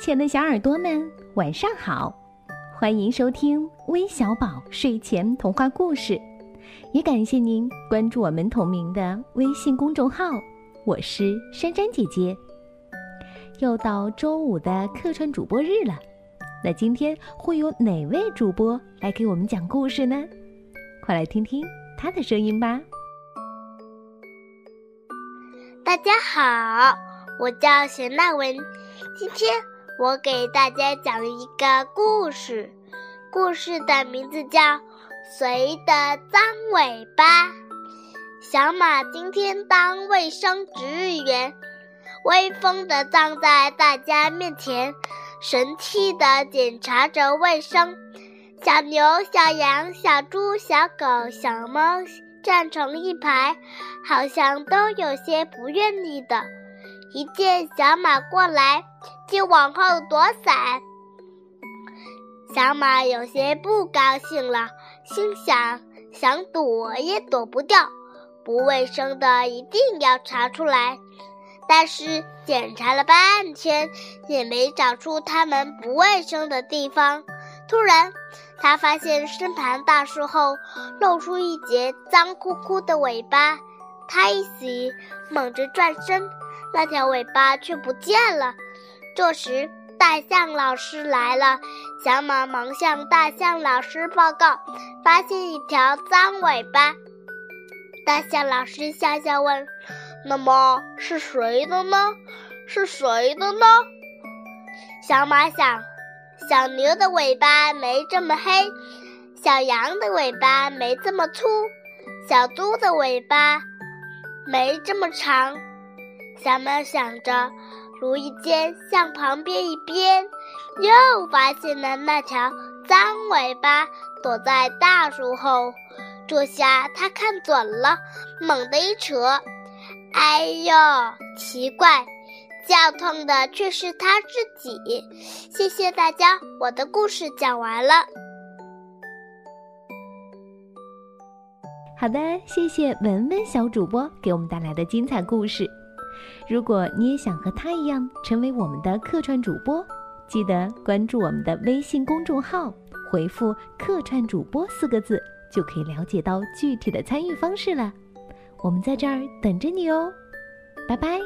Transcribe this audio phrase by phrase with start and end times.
[0.00, 2.10] 亲爱的小耳朵们，晚上好！
[2.74, 6.18] 欢迎收听微小宝睡前童话故事，
[6.94, 10.24] 也感谢您关注我们同名的微信公众号。
[10.86, 12.34] 我是珊珊姐姐。
[13.58, 15.98] 又到周五的客串主播日了，
[16.64, 20.16] 那今天会有哪位主播来给我们讲故事呢？
[21.02, 21.62] 快来听听
[21.98, 22.80] 他的声音吧！
[25.84, 26.96] 大家好，
[27.38, 28.56] 我叫贤娜文，
[29.18, 29.52] 今天
[30.00, 32.72] 我给大家讲一个故事，
[33.30, 34.58] 故事的名字叫
[35.38, 35.92] 《谁的
[36.32, 36.40] 脏
[36.72, 37.48] 尾巴》。
[38.40, 41.52] 小马今天当卫生值日员，
[42.24, 44.94] 威风的站在大家面前，
[45.42, 47.94] 神气的检查着卫生。
[48.64, 52.00] 小牛、小羊、小猪、小狗、小猫。
[52.42, 53.54] 站成一排，
[54.08, 56.42] 好像都有些不愿意的。
[57.12, 58.84] 一见小马过来，
[59.28, 60.80] 就往后躲闪。
[62.54, 64.68] 小马有些不高兴了，
[65.04, 65.80] 心想：
[66.12, 67.88] 想躲也躲不掉，
[68.44, 70.98] 不卫生的一定要查出来。
[71.68, 73.90] 但是检查了半天，
[74.28, 77.22] 也没找出它们不卫生的地方。
[77.68, 78.12] 突然，
[78.60, 80.56] 他发现身旁大树后
[81.00, 83.60] 露出一截脏乎乎的尾巴，
[84.12, 84.92] 他一喜，
[85.30, 86.28] 猛地转身，
[86.74, 88.54] 那条尾巴却不见了。
[89.14, 91.60] 这时，大象老师来了，
[92.04, 94.58] 小马忙向大象老师报告，
[95.04, 96.92] 发现一条脏尾巴。
[98.04, 99.68] 大象老师笑笑问
[100.26, 102.08] ：“那么是谁的呢？
[102.66, 103.66] 是谁的呢？”
[105.06, 105.82] 小马想。
[106.48, 108.50] 小牛的尾巴没这么黑，
[109.40, 111.46] 小羊的尾巴没这么粗，
[112.28, 113.60] 小猪的尾巴
[114.50, 115.56] 没这么长。
[116.42, 117.50] 小猫想着，
[118.02, 120.24] 无意间向旁边一瞥，
[120.80, 122.50] 又发现了那条
[122.88, 122.98] 脏
[123.30, 123.86] 尾巴
[124.24, 125.72] 躲在大树后。
[126.26, 127.96] 这下它看准了，
[128.40, 129.40] 猛地一扯，
[130.12, 130.74] 哎呦，
[131.36, 132.04] 奇怪！
[132.66, 135.04] 叫痛的却是他自己。
[135.52, 138.04] 谢谢大家，我的故事讲完了。
[142.00, 145.70] 好的，谢谢文文小主播给我们带来的精彩故事。
[146.48, 149.84] 如果你也想和他一样成为我们的客串主播，
[150.26, 152.72] 记得关注我们的微信公众号，
[153.12, 155.22] 回复“客串主播”四个字，
[155.52, 157.92] 就可以了解到具体的参与方式了。
[158.62, 160.10] 我们在这儿等着你哦，
[160.88, 161.20] 拜拜。